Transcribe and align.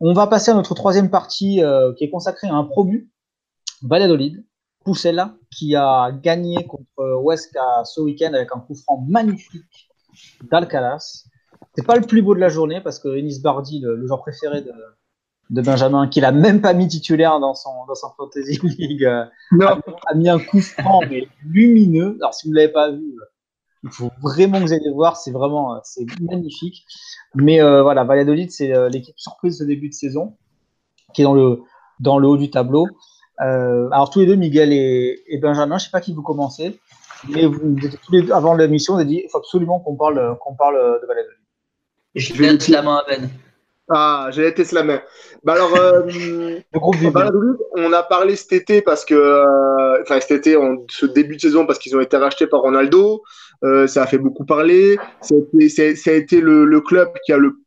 On 0.00 0.12
va 0.12 0.26
passer 0.26 0.50
à 0.50 0.54
notre 0.54 0.74
troisième 0.74 1.10
partie 1.10 1.62
euh, 1.62 1.92
qui 1.94 2.04
est 2.04 2.10
consacrée 2.10 2.48
à 2.48 2.54
un 2.54 2.64
promu, 2.64 3.10
Valladolid, 3.82 4.44
Poussella, 4.84 5.36
qui 5.50 5.74
a 5.74 6.12
gagné 6.12 6.66
contre 6.66 7.20
Huesca 7.24 7.84
ce 7.84 8.00
week-end 8.00 8.32
avec 8.34 8.48
un 8.54 8.60
coup 8.60 8.74
franc 8.74 9.04
magnifique 9.08 9.88
d'Alcalas. 10.50 11.24
C'est 11.74 11.86
pas 11.86 11.96
le 11.96 12.06
plus 12.06 12.22
beau 12.22 12.34
de 12.34 12.40
la 12.40 12.48
journée 12.48 12.80
parce 12.80 12.98
que 12.98 13.08
Enis 13.08 13.40
Bardi, 13.40 13.80
le, 13.80 14.06
joueur 14.06 14.20
préféré 14.20 14.62
de, 14.62 14.72
de 15.50 15.62
Benjamin, 15.62 16.08
qu'il 16.08 16.24
a 16.24 16.32
même 16.32 16.60
pas 16.60 16.74
mis 16.74 16.88
titulaire 16.88 17.40
dans 17.40 17.54
son, 17.54 17.70
dans 17.86 17.94
son 17.94 18.08
Fantasy 18.16 18.58
League, 18.62 19.04
euh, 19.04 19.24
a, 19.62 19.78
a, 20.06 20.14
mis 20.14 20.28
un 20.28 20.38
coup 20.38 20.60
franc 20.60 21.00
mais 21.08 21.26
lumineux. 21.44 22.16
Alors 22.20 22.34
si 22.34 22.46
vous 22.46 22.52
ne 22.52 22.58
l'avez 22.58 22.72
pas 22.72 22.90
vu, 22.90 23.16
il 23.84 23.90
faut 23.90 24.10
vraiment 24.20 24.58
que 24.58 24.64
vous 24.64 24.72
allez 24.72 24.90
voir, 24.92 25.16
c'est 25.16 25.30
vraiment 25.30 25.80
c'est 25.84 26.06
magnifique. 26.20 26.84
Mais 27.34 27.60
euh, 27.60 27.82
voilà, 27.82 28.04
Valladolid, 28.04 28.50
c'est 28.50 28.74
euh, 28.74 28.88
l'équipe 28.88 29.18
surprise 29.18 29.58
de 29.58 29.64
début 29.64 29.88
de 29.88 29.94
saison, 29.94 30.36
qui 31.14 31.22
est 31.22 31.24
dans 31.24 31.34
le, 31.34 31.62
dans 32.00 32.18
le 32.18 32.28
haut 32.28 32.36
du 32.36 32.50
tableau. 32.50 32.86
Euh, 33.40 33.88
alors 33.90 34.10
tous 34.10 34.20
les 34.20 34.26
deux, 34.26 34.36
Miguel 34.36 34.72
et, 34.72 35.38
Benjamin, 35.40 35.78
je 35.78 35.84
sais 35.84 35.90
pas 35.90 36.00
qui 36.00 36.14
vous 36.14 36.22
commencez, 36.22 36.80
mais 37.28 37.44
vous, 37.46 37.76
tous 38.02 38.12
les 38.12 38.22
deux, 38.22 38.32
avant 38.32 38.54
l'émission, 38.54 38.94
vous 38.94 39.00
avez 39.00 39.08
dit 39.08 39.22
il 39.24 39.30
faut 39.30 39.38
absolument 39.38 39.80
qu'on 39.80 39.96
parle, 39.96 40.36
qu'on 40.40 40.54
parle 40.54 40.76
de 41.02 41.06
Valladolid. 41.06 41.38
Je 42.14 42.32
vais 42.32 42.72
la 42.72 42.82
main 42.82 42.96
à 42.96 43.04
Ben. 43.06 43.30
Ah, 43.88 44.30
j'ai 44.32 44.48
été 44.48 44.64
la 44.72 44.82
main. 44.82 45.00
Bah 45.44 45.52
alors, 45.52 45.76
euh, 45.76 46.60
on 47.76 47.92
a 47.92 48.02
parlé 48.02 48.34
cet 48.34 48.52
été 48.52 48.82
parce 48.82 49.04
que, 49.04 49.14
euh, 49.14 50.02
enfin 50.02 50.18
cet 50.20 50.32
été, 50.32 50.56
ce 50.90 51.06
début 51.06 51.36
de 51.36 51.40
saison 51.40 51.66
parce 51.66 51.78
qu'ils 51.78 51.96
ont 51.96 52.00
été 52.00 52.16
rachetés 52.16 52.48
par 52.48 52.62
Ronaldo. 52.62 53.22
Euh, 53.64 53.86
ça 53.86 54.02
a 54.02 54.06
fait 54.06 54.18
beaucoup 54.18 54.44
parler. 54.44 54.98
Ça 55.20 55.36
a 55.36 55.38
été, 55.38 55.94
ça 55.94 56.10
a 56.10 56.14
été 56.14 56.40
le, 56.40 56.64
le, 56.64 56.80
club 56.80 57.10
qui 57.24 57.32
a 57.32 57.38
le, 57.38 57.60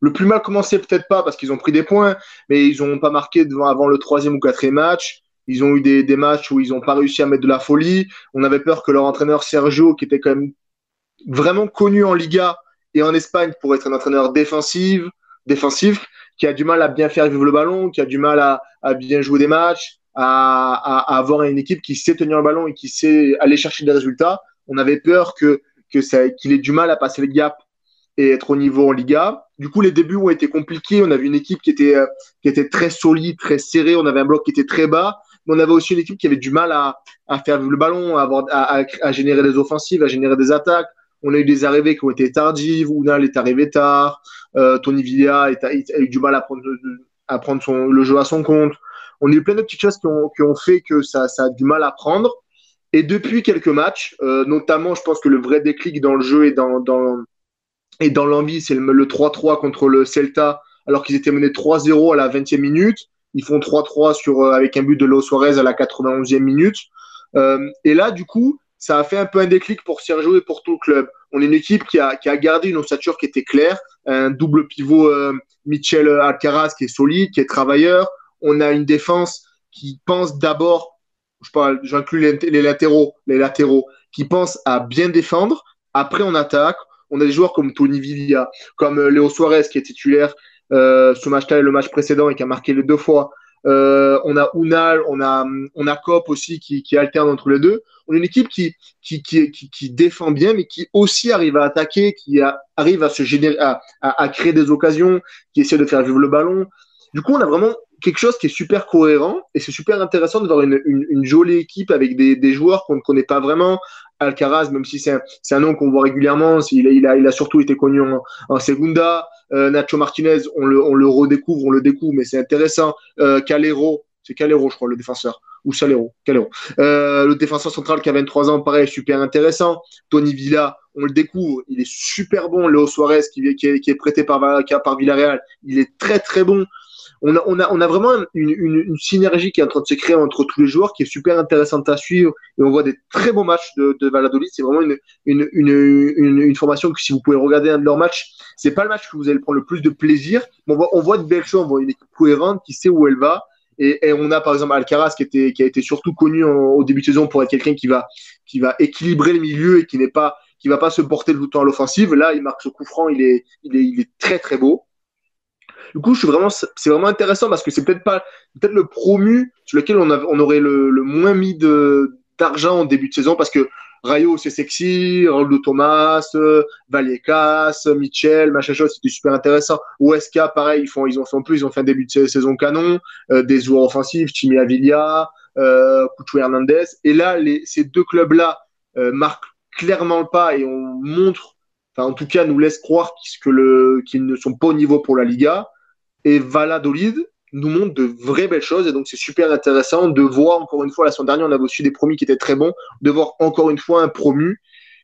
le 0.00 0.12
plus 0.12 0.26
mal 0.26 0.42
commencé, 0.42 0.78
peut-être 0.78 1.06
pas 1.08 1.22
parce 1.22 1.36
qu'ils 1.36 1.52
ont 1.52 1.56
pris 1.56 1.72
des 1.72 1.84
points, 1.84 2.16
mais 2.48 2.66
ils 2.66 2.82
n'ont 2.82 2.98
pas 2.98 3.10
marqué 3.10 3.44
devant, 3.44 3.66
avant 3.66 3.86
le 3.86 3.98
troisième 3.98 4.34
ou 4.34 4.40
quatrième 4.40 4.74
match. 4.74 5.22
Ils 5.46 5.62
ont 5.62 5.76
eu 5.76 5.82
des, 5.82 6.02
des 6.02 6.16
matchs 6.16 6.50
où 6.50 6.58
ils 6.58 6.70
n'ont 6.70 6.80
pas 6.80 6.94
réussi 6.94 7.22
à 7.22 7.26
mettre 7.26 7.42
de 7.42 7.48
la 7.48 7.60
folie. 7.60 8.08
On 8.32 8.42
avait 8.42 8.60
peur 8.60 8.82
que 8.82 8.90
leur 8.90 9.04
entraîneur 9.04 9.44
Sergio, 9.44 9.94
qui 9.94 10.04
était 10.06 10.18
quand 10.18 10.34
même 10.34 10.52
vraiment 11.28 11.68
connu 11.68 12.04
en 12.04 12.14
Liga 12.14 12.56
et 12.94 13.02
en 13.02 13.14
Espagne 13.14 13.52
pour 13.60 13.74
être 13.74 13.86
un 13.86 13.92
entraîneur 13.92 14.32
défensif, 14.32 15.04
défensif, 15.46 16.06
qui 16.36 16.46
a 16.46 16.52
du 16.52 16.64
mal 16.64 16.82
à 16.82 16.88
bien 16.88 17.08
faire 17.08 17.28
vivre 17.28 17.44
le 17.44 17.52
ballon, 17.52 17.90
qui 17.90 18.00
a 18.00 18.06
du 18.06 18.18
mal 18.18 18.38
à, 18.40 18.94
bien 18.94 19.22
jouer 19.22 19.38
des 19.38 19.46
matchs, 19.46 19.98
à, 20.14 21.16
avoir 21.16 21.42
une 21.42 21.58
équipe 21.58 21.82
qui 21.82 21.96
sait 21.96 22.14
tenir 22.14 22.38
le 22.38 22.42
ballon 22.42 22.66
et 22.66 22.74
qui 22.74 22.88
sait 22.88 23.36
aller 23.40 23.56
chercher 23.56 23.84
des 23.84 23.92
résultats. 23.92 24.40
On 24.68 24.78
avait 24.78 25.00
peur 25.00 25.34
que, 25.34 25.60
qu'il 25.90 26.52
ait 26.52 26.58
du 26.58 26.72
mal 26.72 26.90
à 26.90 26.96
passer 26.96 27.22
le 27.22 27.28
gap 27.28 27.56
et 28.16 28.30
être 28.30 28.50
au 28.50 28.56
niveau 28.56 28.88
en 28.88 28.92
Liga. 28.92 29.44
Du 29.58 29.68
coup, 29.68 29.80
les 29.80 29.92
débuts 29.92 30.16
ont 30.16 30.30
été 30.30 30.48
compliqués. 30.48 31.02
On 31.02 31.10
avait 31.10 31.26
une 31.26 31.34
équipe 31.34 31.60
qui 31.62 31.70
était, 31.70 31.96
euh, 31.96 32.06
qui 32.42 32.48
était 32.48 32.68
très 32.68 32.90
solide, 32.90 33.38
très 33.38 33.58
serrée. 33.58 33.96
On 33.96 34.06
avait 34.06 34.20
un 34.20 34.24
bloc 34.24 34.44
qui 34.44 34.50
était 34.50 34.66
très 34.66 34.86
bas. 34.86 35.18
Mais 35.46 35.54
on 35.54 35.58
avait 35.58 35.72
aussi 35.72 35.94
une 35.94 36.00
équipe 36.00 36.18
qui 36.18 36.26
avait 36.26 36.36
du 36.36 36.50
mal 36.50 36.72
à, 36.72 36.96
à 37.26 37.38
faire 37.40 37.58
vivre 37.58 37.70
le 37.70 37.76
ballon, 37.76 38.16
à, 38.16 38.22
avoir, 38.22 38.44
à, 38.50 39.12
générer 39.12 39.42
des 39.42 39.56
offensives, 39.58 40.02
à 40.02 40.06
générer 40.06 40.36
des 40.36 40.52
attaques. 40.52 40.88
On 41.24 41.32
a 41.34 41.38
eu 41.38 41.44
des 41.44 41.64
arrivées 41.64 41.96
qui 41.96 42.04
ont 42.04 42.10
été 42.10 42.30
tardives. 42.30 42.90
Ounal 42.90 43.24
est 43.24 43.36
arrivé 43.36 43.70
tard. 43.70 44.22
Euh, 44.56 44.78
Tony 44.78 45.02
Villa 45.02 45.44
a, 45.44 45.72
eu 45.72 46.08
du 46.08 46.20
mal 46.20 46.34
à 46.34 46.42
prendre, 46.42 46.62
le 47.88 48.04
jeu 48.04 48.18
à 48.18 48.24
son 48.24 48.42
compte. 48.42 48.74
On 49.20 49.32
a 49.32 49.34
eu 49.34 49.42
plein 49.42 49.54
de 49.54 49.62
petites 49.62 49.80
choses 49.80 49.98
qui 49.98 50.42
ont, 50.42 50.54
fait 50.54 50.82
que 50.82 51.00
ça, 51.02 51.26
a 51.38 51.48
du 51.48 51.64
mal 51.64 51.82
à 51.82 51.92
prendre. 51.92 52.30
Et 52.92 53.02
depuis 53.02 53.42
quelques 53.42 53.68
matchs, 53.68 54.14
euh, 54.22 54.44
notamment, 54.44 54.94
je 54.94 55.02
pense 55.02 55.18
que 55.18 55.30
le 55.30 55.40
vrai 55.40 55.60
déclic 55.60 56.00
dans 56.00 56.14
le 56.14 56.22
jeu 56.22 56.46
et 56.46 56.52
dans, 56.52 56.76
l'envie, 58.26 58.60
c'est 58.60 58.74
le 58.74 59.06
3-3 59.06 59.58
contre 59.58 59.88
le 59.88 60.04
Celta, 60.04 60.60
alors 60.86 61.02
qu'ils 61.04 61.16
étaient 61.16 61.32
menés 61.32 61.48
3-0 61.48 62.12
à 62.12 62.16
la 62.16 62.28
20e 62.28 62.60
minute. 62.60 62.98
Ils 63.32 63.44
font 63.44 63.58
3-3 63.58 64.14
sur, 64.14 64.42
euh, 64.42 64.52
avec 64.52 64.76
un 64.76 64.82
but 64.82 64.96
de 64.96 65.06
Lo 65.06 65.22
Suarez 65.22 65.58
à 65.58 65.62
la 65.62 65.72
91e 65.72 66.38
minute. 66.40 66.76
Euh, 67.34 67.68
et 67.82 67.94
là, 67.94 68.10
du 68.10 68.24
coup, 68.26 68.60
ça 68.84 68.98
a 68.98 69.04
fait 69.04 69.16
un 69.16 69.24
peu 69.24 69.38
un 69.38 69.46
déclic 69.46 69.82
pour 69.82 70.02
Sergio 70.02 70.36
et 70.36 70.42
pour 70.42 70.62
tout 70.62 70.72
le 70.72 70.78
club. 70.78 71.08
On 71.32 71.40
est 71.40 71.46
une 71.46 71.54
équipe 71.54 71.84
qui 71.84 71.98
a, 71.98 72.18
gardé 72.36 72.68
une 72.68 72.76
ossature 72.76 73.16
qui 73.16 73.24
était 73.24 73.42
claire, 73.42 73.78
un 74.04 74.28
double 74.28 74.66
pivot 74.66 75.08
euh, 75.08 75.32
Michel 75.64 76.06
Alcaraz 76.06 76.74
qui 76.76 76.84
est 76.84 76.88
solide, 76.88 77.30
qui 77.30 77.40
est 77.40 77.48
travailleur. 77.48 78.10
On 78.42 78.60
a 78.60 78.72
une 78.72 78.84
défense 78.84 79.42
qui 79.72 80.02
pense 80.04 80.38
d'abord, 80.38 81.00
je 81.42 81.50
parle, 81.50 81.80
j'inclus 81.82 82.38
les, 82.42 82.60
latéraux, 82.60 83.14
les 83.26 83.38
latéraux, 83.38 83.86
qui 84.12 84.26
pensent 84.26 84.60
à 84.66 84.80
bien 84.80 85.08
défendre. 85.08 85.64
Après, 85.94 86.22
on 86.22 86.34
attaque. 86.34 86.76
On 87.08 87.22
a 87.22 87.24
des 87.24 87.32
joueurs 87.32 87.54
comme 87.54 87.72
Tony 87.72 88.00
Villa, 88.00 88.50
comme 88.76 88.98
euh, 88.98 89.08
Léo 89.08 89.30
Suarez 89.30 89.62
qui 89.62 89.78
est 89.78 89.82
titulaire 89.82 90.34
euh, 90.72 91.14
ce 91.14 91.30
match-là 91.30 91.60
et 91.60 91.62
le 91.62 91.70
match 91.70 91.88
précédent 91.88 92.28
et 92.28 92.34
qui 92.34 92.42
a 92.42 92.46
marqué 92.46 92.74
les 92.74 92.82
deux 92.82 92.98
fois. 92.98 93.30
Euh, 93.66 94.20
on 94.24 94.36
a 94.36 94.50
Unal, 94.54 95.00
on 95.08 95.20
a, 95.20 95.46
on 95.74 95.86
a 95.86 95.96
Cop 95.96 96.28
aussi 96.28 96.60
qui, 96.60 96.96
alterne 96.96 97.30
entre 97.30 97.48
les 97.48 97.58
deux. 97.58 97.82
On 98.06 98.14
a 98.14 98.18
une 98.18 98.24
équipe 98.24 98.48
qui, 98.48 98.74
qui, 99.00 99.22
qui, 99.22 99.90
défend 99.90 100.30
bien, 100.30 100.52
mais 100.52 100.66
qui 100.66 100.88
aussi 100.92 101.32
arrive 101.32 101.56
à 101.56 101.64
attaquer, 101.64 102.12
qui 102.12 102.40
arrive 102.76 103.02
à 103.02 103.08
se 103.08 103.22
générer, 103.22 103.58
à, 103.58 103.80
à, 104.02 104.22
à, 104.22 104.28
créer 104.28 104.52
des 104.52 104.70
occasions, 104.70 105.20
qui 105.54 105.62
essaie 105.62 105.78
de 105.78 105.86
faire 105.86 106.02
vivre 106.02 106.18
le 106.18 106.28
ballon. 106.28 106.66
Du 107.14 107.22
coup, 107.22 107.32
on 107.32 107.40
a 107.40 107.46
vraiment 107.46 107.72
quelque 108.02 108.18
chose 108.18 108.36
qui 108.38 108.46
est 108.46 108.54
super 108.54 108.86
cohérent 108.86 109.40
et 109.54 109.60
c'est 109.60 109.72
super 109.72 110.02
intéressant 110.02 110.40
de 110.40 110.48
voir 110.48 110.62
une, 110.62 110.80
une, 110.84 111.06
une 111.08 111.24
jolie 111.24 111.56
équipe 111.56 111.92
avec 111.92 112.16
des, 112.16 112.34
des 112.34 112.52
joueurs 112.52 112.84
qu'on 112.84 112.96
ne 112.96 113.00
connaît 113.00 113.22
pas 113.22 113.38
vraiment. 113.38 113.78
Alcaraz, 114.18 114.70
même 114.70 114.84
si 114.84 114.98
c'est 114.98 115.12
un, 115.12 115.20
un, 115.52 115.60
nom 115.60 115.74
qu'on 115.74 115.90
voit 115.90 116.02
régulièrement, 116.02 116.58
il 116.72 116.88
a, 116.88 116.90
il, 116.90 117.06
a, 117.06 117.16
il 117.16 117.26
a 117.26 117.32
surtout 117.32 117.60
été 117.60 117.76
connu 117.76 118.00
en, 118.00 118.20
en 118.48 118.58
Segunda. 118.58 119.28
Euh, 119.52 119.70
Nacho 119.70 119.96
Martinez, 119.96 120.40
on 120.56 120.66
le, 120.66 120.82
on 120.82 120.94
le 120.94 121.06
redécouvre, 121.06 121.64
on 121.64 121.70
le 121.70 121.80
découvre, 121.80 122.14
mais 122.14 122.24
c'est 122.24 122.38
intéressant. 122.38 122.94
Euh, 123.20 123.40
Calero, 123.40 124.04
c'est 124.24 124.34
Calero, 124.34 124.68
je 124.70 124.76
crois, 124.76 124.88
le 124.88 124.96
défenseur. 124.96 125.40
Ou 125.64 125.72
Salero, 125.72 126.12
Calero. 126.24 126.50
Euh, 126.78 127.26
le 127.26 127.36
défenseur 127.36 127.72
central 127.72 128.02
qui 128.02 128.08
a 128.08 128.12
23 128.12 128.50
ans, 128.50 128.60
pareil, 128.60 128.88
super 128.88 129.20
intéressant. 129.20 129.80
Tony 130.10 130.34
Villa, 130.34 130.76
on 130.94 131.04
le 131.04 131.12
découvre, 131.12 131.62
il 131.68 131.80
est 131.80 131.88
super 131.88 132.48
bon. 132.50 132.68
Léo 132.68 132.86
Suarez, 132.86 133.22
qui, 133.32 133.54
qui, 133.56 133.68
est, 133.68 133.80
qui 133.80 133.90
est 133.90 133.94
prêté 133.94 134.24
par, 134.24 134.40
par 134.84 134.96
Villarreal, 134.98 135.40
il 135.62 135.78
est 135.78 135.96
très 135.96 136.18
très 136.18 136.44
bon 136.44 136.66
on 137.26 137.36
a, 137.36 137.42
on 137.46 137.58
a, 137.58 137.72
on 137.72 137.80
a 137.80 137.86
vraiment 137.86 138.12
une, 138.34 138.50
une, 138.50 138.84
une, 138.86 138.96
synergie 138.98 139.50
qui 139.50 139.62
est 139.62 139.64
en 139.64 139.68
train 139.68 139.80
de 139.80 139.86
se 139.86 139.94
créer 139.94 140.14
entre 140.14 140.44
tous 140.44 140.60
les 140.60 140.66
joueurs 140.66 140.92
qui 140.92 141.04
est 141.04 141.06
super 141.06 141.38
intéressante 141.38 141.88
à 141.88 141.96
suivre 141.96 142.34
et 142.58 142.62
on 142.62 142.70
voit 142.70 142.82
des 142.82 142.96
très 143.10 143.32
bons 143.32 143.44
matchs 143.44 143.70
de, 143.78 143.96
de 143.98 144.08
Valladolid. 144.10 144.50
C'est 144.52 144.62
vraiment 144.62 144.82
une, 144.82 144.98
une, 145.24 145.48
une, 145.54 146.54
formation 146.54 146.92
que 146.92 147.00
si 147.00 147.12
vous 147.12 147.20
pouvez 147.20 147.38
regarder 147.38 147.70
un 147.70 147.78
de 147.78 147.84
leurs 147.84 147.96
matchs, 147.96 148.36
c'est 148.58 148.72
pas 148.72 148.82
le 148.82 148.90
match 148.90 149.10
que 149.10 149.16
vous 149.16 149.30
allez 149.30 149.38
prendre 149.38 149.58
le 149.58 149.64
plus 149.64 149.80
de 149.80 149.88
plaisir, 149.88 150.42
on 150.68 150.76
voit, 150.76 150.88
on 150.92 151.00
voit 151.00 151.16
de 151.16 151.24
belles 151.24 151.46
choses, 151.46 151.64
on 151.64 151.68
voit 151.68 151.80
une 151.80 151.90
équipe 151.90 152.06
cohérente 152.14 152.60
qui 152.66 152.74
sait 152.74 152.90
où 152.90 153.08
elle 153.08 153.18
va. 153.18 153.44
Et, 153.78 154.06
et, 154.06 154.12
on 154.12 154.30
a 154.30 154.40
par 154.42 154.52
exemple 154.52 154.74
Alcaraz 154.74 155.14
qui, 155.16 155.22
était, 155.22 155.52
qui 155.52 155.62
a 155.62 155.66
été 155.66 155.80
surtout 155.80 156.12
connu 156.12 156.44
au 156.44 156.84
début 156.84 157.00
de 157.00 157.06
saison 157.06 157.26
pour 157.26 157.42
être 157.42 157.50
quelqu'un 157.50 157.74
qui 157.74 157.86
va, 157.86 158.06
qui 158.44 158.60
va 158.60 158.76
équilibrer 158.78 159.32
le 159.32 159.40
milieu 159.40 159.80
et 159.80 159.86
qui 159.86 159.96
n'est 159.96 160.10
pas, 160.10 160.36
qui 160.60 160.68
va 160.68 160.76
pas 160.76 160.90
se 160.90 161.00
porter 161.00 161.32
le 161.32 161.46
temps 161.46 161.62
à 161.62 161.64
l'offensive. 161.64 162.14
Là, 162.14 162.34
il 162.34 162.42
marque 162.42 162.60
ce 162.60 162.68
coup 162.68 162.84
franc, 162.84 163.08
il 163.08 163.22
est, 163.22 163.44
il 163.62 163.76
est, 163.76 163.84
il 163.84 164.00
est 164.00 164.10
très 164.18 164.38
très 164.38 164.58
beau. 164.58 164.84
Du 165.94 166.00
coup, 166.00 166.14
je 166.14 166.20
suis 166.20 166.28
vraiment, 166.28 166.48
c'est 166.50 166.90
vraiment 166.90 167.06
intéressant 167.06 167.48
parce 167.48 167.62
que 167.62 167.70
c'est 167.70 167.84
peut-être 167.84 168.02
pas, 168.02 168.24
peut-être 168.60 168.74
le 168.74 168.86
promu 168.86 169.52
sur 169.64 169.78
lequel 169.78 169.96
on, 169.96 170.10
a, 170.10 170.18
on 170.24 170.38
aurait 170.40 170.60
le, 170.60 170.90
le 170.90 171.02
moins 171.02 171.34
mis 171.34 171.56
de 171.56 172.18
d'argent 172.36 172.80
en 172.80 172.84
début 172.84 173.08
de 173.08 173.14
saison 173.14 173.36
parce 173.36 173.50
que 173.50 173.68
Rayo, 174.04 174.36
c'est 174.36 174.50
sexy, 174.50 175.26
Roldo 175.26 175.58
Thomas, 175.58 176.28
Vallecas, 176.90 177.86
Michel, 177.96 178.52
machin 178.52 178.74
chose, 178.74 178.92
c'était 178.94 179.08
super 179.08 179.32
intéressant. 179.32 179.80
Huesca, 179.98 180.48
pareil, 180.48 180.82
ils 180.82 180.88
font, 180.88 181.06
ils 181.06 181.18
ont 181.18 181.24
fait 181.24 181.36
en 181.36 181.42
plus, 181.42 181.58
ils 181.58 181.64
ont 181.64 181.70
fait 181.70 181.80
un 181.80 181.84
début 181.84 182.04
de 182.04 182.26
saison 182.26 182.54
canon, 182.54 183.00
euh, 183.30 183.42
des 183.42 183.62
joueurs 183.62 183.84
offensifs, 183.84 184.30
Timmy 184.34 184.58
Avilla, 184.58 185.30
euh, 185.56 186.06
Couchou 186.18 186.38
Hernandez. 186.38 186.84
Et 187.04 187.14
là, 187.14 187.38
les, 187.38 187.62
ces 187.64 187.84
deux 187.84 188.04
clubs-là 188.04 188.58
euh, 188.98 189.10
marquent 189.10 189.46
clairement 189.74 190.20
le 190.20 190.26
pas 190.30 190.54
et 190.54 190.66
on 190.66 191.00
montre, 191.02 191.56
enfin, 191.96 192.06
en 192.10 192.12
tout 192.12 192.26
cas, 192.26 192.44
nous 192.44 192.58
laisse 192.58 192.78
croire 192.80 193.14
qu'ils 193.40 194.26
ne 194.26 194.36
sont 194.36 194.52
pas 194.52 194.66
au 194.66 194.74
niveau 194.74 194.98
pour 194.98 195.16
la 195.16 195.24
Liga. 195.24 195.66
Et 196.24 196.38
Valladolid 196.38 197.16
nous 197.52 197.68
montre 197.68 197.94
de 197.94 198.04
vraies 198.04 198.48
belles 198.48 198.62
choses. 198.62 198.86
Et 198.86 198.92
donc, 198.92 199.06
c'est 199.06 199.16
super 199.16 199.50
intéressant 199.52 200.08
de 200.08 200.22
voir, 200.22 200.60
encore 200.60 200.84
une 200.84 200.90
fois, 200.90 201.04
la 201.04 201.12
semaine 201.12 201.26
dernière, 201.26 201.46
on 201.46 201.52
avait 201.52 201.62
aussi 201.62 201.82
des 201.82 201.92
promis 201.92 202.16
qui 202.16 202.24
étaient 202.24 202.36
très 202.36 202.56
bons, 202.56 202.72
de 203.00 203.10
voir 203.10 203.34
encore 203.38 203.70
une 203.70 203.78
fois 203.78 204.02
un 204.02 204.08
promu 204.08 204.60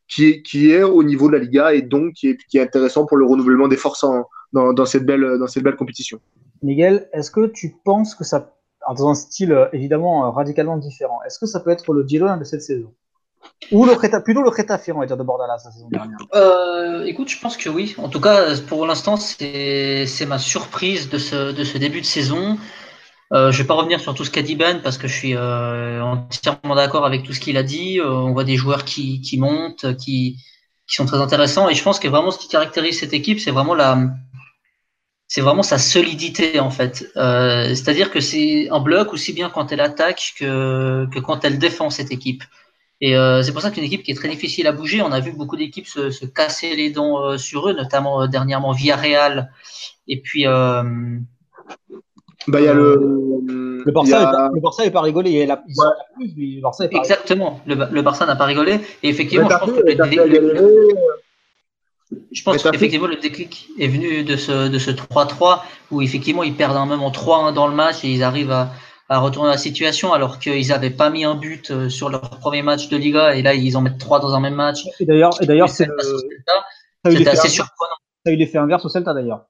qui 0.09 0.29
est, 0.29 0.43
qui 0.43 0.73
est 0.73 0.83
au 0.83 1.03
niveau 1.05 1.29
de 1.29 1.35
la 1.35 1.39
Liga 1.39 1.73
et 1.73 1.83
donc 1.83 2.15
qui 2.15 2.29
est, 2.31 2.39
qui 2.49 2.59
est 2.59 2.63
intéressant 2.63 3.07
pour 3.07 3.17
le 3.17 3.25
renouvellement 3.25 3.69
des 3.69 3.77
forces 3.77 4.05
dans, 4.53 4.73
dans, 4.73 4.87
cette 4.87 5.07
belle, 5.07 5.39
dans 5.39 5.47
cette 5.47 5.63
belle 5.63 5.77
compétition. 5.77 6.21
Miguel, 6.63 7.09
est-ce 7.13 7.31
que 7.31 7.47
tu 7.47 7.77
penses 7.85 8.17
que 8.17 8.25
ça, 8.25 8.53
dans 8.89 9.09
un 9.09 9.15
style 9.15 9.53
euh, 9.53 9.67
évidemment 9.73 10.27
euh, 10.27 10.31
radicalement 10.31 10.77
différent, 10.77 11.21
est-ce 11.25 11.39
que 11.39 11.47
ça 11.47 11.61
peut 11.61 11.71
être 11.71 11.95
le 11.95 12.07
Girona 12.07 12.37
de 12.37 12.45
cette 12.45 12.63
saison? 12.63 12.93
Ou 13.73 13.85
le 13.85 14.23
plutôt 14.23 14.43
le 14.43 14.49
Retafe, 14.49 14.91
on 14.95 15.01
va 15.01 15.07
dire, 15.07 15.17
de 15.17 15.23
Bordalas 15.23 15.63
la 15.65 15.71
saison 15.71 15.89
dernière. 15.91 16.19
Euh, 16.35 17.05
écoute, 17.05 17.29
je 17.29 17.39
pense 17.39 17.57
que 17.57 17.69
oui. 17.69 17.95
En 17.99 18.09
tout 18.09 18.21
cas, 18.21 18.57
pour 18.67 18.87
l'instant, 18.87 19.17
c'est 19.17 20.27
ma 20.27 20.39
surprise 20.39 21.09
de 21.09 21.19
ce, 21.19 21.53
de 21.53 21.65
ce 21.65 21.79
début 21.79 22.01
de 22.01 22.07
saison. 22.07 22.59
Euh, 23.33 23.53
je 23.53 23.63
vais 23.63 23.67
pas 23.67 23.75
revenir 23.75 24.01
sur 24.01 24.13
tout 24.15 24.25
ce 24.25 24.31
qu'a 24.31 24.43
dit 24.43 24.57
Ben 24.57 24.81
parce 24.83 24.99
que 24.99 25.07
je 25.07 25.15
suis 25.15 25.37
euh, 25.37 26.03
entièrement 26.03 26.75
d'accord 26.75 27.07
avec 27.07 27.23
tout 27.23 27.33
ce 27.33 27.39
qu'il 27.39 27.57
a 27.57 27.63
dit. 27.63 28.01
On 28.03 28.33
voit 28.33 28.45
des 28.45 28.57
joueurs 28.57 28.85
qui, 28.85 29.21
qui 29.21 29.39
montent, 29.39 29.97
qui, 29.99 30.37
qui 30.89 30.95
sont 30.97 31.07
très 31.07 31.19
intéressants. 31.19 31.69
Et 31.69 31.75
je 31.75 31.83
pense 31.85 32.01
que 32.01 32.09
vraiment 32.09 32.33
ce 32.33 32.39
qui 32.39 32.49
caractérise 32.49 32.99
cette 32.99 33.13
équipe, 33.13 33.39
c'est 33.39 33.53
vraiment 33.53 33.75
la, 33.75 34.01
vraiment 35.37 35.63
sa 35.63 35.79
solidité 35.79 36.59
en 36.59 36.71
fait. 36.71 37.07
C'est-à-dire 37.15 38.11
que 38.11 38.19
c'est 38.19 38.69
un 38.71 38.81
bloc 38.81 39.13
aussi 39.13 39.33
bien 39.33 39.49
quand 39.49 39.71
elle 39.71 39.81
attaque 39.81 40.35
que, 40.41 41.07
que 41.15 41.21
quand 41.21 41.45
elle 41.45 41.59
défend 41.59 41.89
cette 41.91 42.11
équipe. 42.11 42.43
Et 43.01 43.17
euh, 43.17 43.43
c'est 43.43 43.53
pour 43.53 43.63
ça 43.63 43.71
qu'une 43.71 43.85
équipe 43.85 44.03
qui 44.03 44.11
est 44.11 44.15
très 44.15 44.29
difficile 44.29 44.67
à 44.67 44.73
bouger, 44.73 45.01
on 45.03 45.13
a 45.13 45.21
vu 45.21 45.33
beaucoup 45.33 45.57
d'équipes 45.57 45.87
se, 45.87 46.11
se, 46.11 46.27
casser 46.27 46.77
les 46.77 46.91
dents 46.91 47.25
euh, 47.25 47.39
sur 47.39 47.69
eux, 47.69 47.73
notamment 47.73 48.27
dernièrement 48.27 48.73
Villarreal. 48.73 49.53
Et 50.07 50.21
puis. 50.21 50.45
bah, 50.45 50.85
il 52.61 52.65
y 52.65 52.69
a 52.69 52.75
le. 52.75 53.27
Le 53.83 53.93
Barça, 53.93 54.51
n'est 54.53 54.61
pas, 54.61 54.91
pas 54.91 55.01
rigolé. 55.01 55.31
Il 55.31 55.47
la, 55.47 55.63
le 56.19 56.61
Barça 56.61 56.85
Exactement. 56.85 57.63
Le, 57.67 57.75
le 57.91 58.03
Barça 58.03 58.27
n'a 58.27 58.37
pas 58.37 58.45
rigolé. 58.45 58.81
Et 59.03 59.09
effectivement, 59.09 59.49
je 59.49 59.57
pense 59.57 59.71
que 59.71 59.81
le, 59.81 60.99
je 62.33 62.43
pense 62.43 62.63
qu'effectivement, 62.63 63.07
le 63.07 63.17
déclic 63.17 63.69
est 63.79 63.89
venu 63.89 64.25
de 64.25 64.37
ce, 64.37 64.69
de 64.69 64.79
ce 64.79 64.91
3-3 64.91 65.63
où 65.91 66.03
effectivement 66.03 66.43
ils 66.43 66.55
perdent 66.55 66.77
un 66.77 66.87
moment 66.87 67.11
3-1 67.11 67.55
dans 67.55 67.67
le 67.67 67.75
match 67.75 68.05
et 68.05 68.09
ils 68.09 68.23
arrivent 68.23 68.51
à, 68.51 68.71
à 69.11 69.19
retourner 69.19 69.51
la 69.51 69.59
situation 69.59 70.15
alors 70.15 70.39
qu'ils 70.39 70.69
n'avaient 70.69 70.89
pas 70.89 71.11
mis 71.11 71.25
un 71.25 71.35
but 71.35 71.71
euh, 71.71 71.89
sur 71.91 72.09
leur 72.09 72.23
premier 72.23 72.63
match 72.63 72.89
de 72.89 72.97
Liga 72.97 73.35
et 73.35 73.43
là 73.43 73.55
ils 73.55 73.77
en 73.77 73.83
mettent 73.83 73.99
3 73.99 74.21
dans 74.21 74.35
un 74.35 74.41
même 74.41 74.55
match. 74.55 74.87
Et 75.01 75.05
d'ailleurs, 75.05 75.33
et 75.43 75.47
d'ailleurs 75.47 75.69
c'est 75.69 75.89
assez 77.05 77.49
surprenant. 77.49 77.97
Ça 78.25 78.31
a 78.31 78.33
eu 78.33 78.37
l'effet 78.37 78.59
inverse 78.59 78.85
au 78.85 78.89
Celta 78.89 79.13
d'ailleurs. 79.13 79.47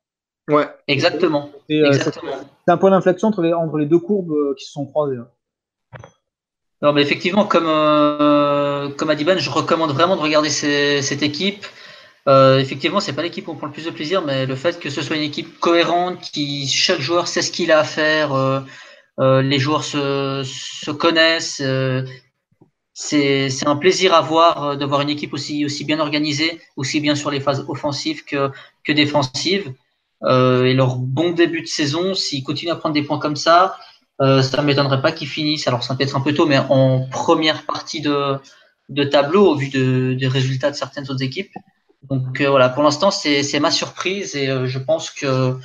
Ouais. 0.48 0.66
Exactement. 0.88 1.50
Euh, 1.70 1.92
c'est 1.92 2.72
un 2.72 2.76
point 2.78 2.90
d'inflexion 2.90 3.28
entre 3.28 3.42
les, 3.42 3.52
entre 3.52 3.76
les 3.76 3.86
deux 3.86 3.98
courbes 3.98 4.32
euh, 4.32 4.54
qui 4.58 4.64
se 4.64 4.72
sont 4.72 4.86
croisées. 4.86 5.18
Hein. 5.18 5.28
Non, 6.82 6.94
mais 6.94 7.02
effectivement, 7.02 7.44
comme, 7.44 7.66
euh, 7.68 8.88
comme 8.96 9.10
Adiban, 9.10 9.36
je 9.36 9.50
recommande 9.50 9.92
vraiment 9.92 10.16
de 10.16 10.22
regarder 10.22 10.48
ces, 10.48 11.02
cette 11.02 11.22
équipe. 11.22 11.66
Euh, 12.26 12.58
effectivement, 12.58 13.00
c'est 13.00 13.12
pas 13.12 13.22
l'équipe 13.22 13.46
où 13.46 13.52
on 13.52 13.56
prend 13.56 13.66
le 13.66 13.72
plus 13.72 13.84
de 13.84 13.90
plaisir, 13.90 14.22
mais 14.22 14.46
le 14.46 14.54
fait 14.56 14.80
que 14.80 14.88
ce 14.88 15.02
soit 15.02 15.16
une 15.16 15.22
équipe 15.22 15.60
cohérente, 15.60 16.20
qui 16.20 16.66
chaque 16.66 17.00
joueur 17.00 17.28
sait 17.28 17.42
ce 17.42 17.52
qu'il 17.52 17.70
a 17.70 17.80
à 17.80 17.84
faire, 17.84 18.32
les 19.20 19.58
joueurs 19.58 19.84
se, 19.84 20.42
se 20.44 20.90
connaissent, 20.90 21.62
euh, 21.64 22.04
c'est 22.94 23.66
un 23.66 23.76
plaisir 23.76 24.14
à 24.14 24.20
voir 24.20 24.62
euh, 24.62 24.76
de 24.76 24.84
voir 24.84 25.00
une 25.00 25.10
équipe 25.10 25.32
aussi, 25.32 25.84
bien 25.84 26.00
organisée, 26.00 26.60
aussi 26.76 27.00
bien 27.00 27.14
sur 27.14 27.30
les 27.30 27.40
phases 27.40 27.64
offensives 27.68 28.24
que, 28.24 28.50
défensives. 28.88 29.72
Euh, 30.24 30.64
et 30.64 30.74
leur 30.74 30.96
bon 30.96 31.30
début 31.30 31.62
de 31.62 31.66
saison, 31.66 32.14
s'ils 32.14 32.44
continuent 32.44 32.72
à 32.72 32.76
prendre 32.76 32.94
des 32.94 33.02
points 33.02 33.18
comme 33.18 33.36
ça, 33.36 33.76
ça 34.18 34.60
ne 34.60 34.66
m'étonnerait 34.66 35.00
pas 35.00 35.12
qu'ils 35.12 35.28
finissent, 35.28 35.66
alors 35.66 35.82
ça 35.82 35.94
peut 35.94 36.02
être 36.02 36.14
un 36.14 36.20
peu 36.20 36.34
tôt, 36.34 36.44
mais 36.44 36.58
en 36.58 37.06
première 37.10 37.64
partie 37.64 38.02
de, 38.02 39.04
tableau 39.04 39.52
au 39.52 39.56
vu 39.56 39.70
de, 39.70 40.12
des 40.12 40.28
résultats 40.28 40.70
de 40.70 40.76
certaines 40.76 41.10
autres 41.10 41.22
équipes. 41.22 41.54
Donc 42.08 42.40
euh, 42.40 42.50
voilà, 42.50 42.68
pour 42.68 42.82
l'instant, 42.82 43.10
c'est 43.10 43.60
ma 43.60 43.70
surprise 43.70 44.34
et 44.34 44.48
euh, 44.48 44.66
je 44.66 44.78
pense 44.78 45.10
que 45.10 45.56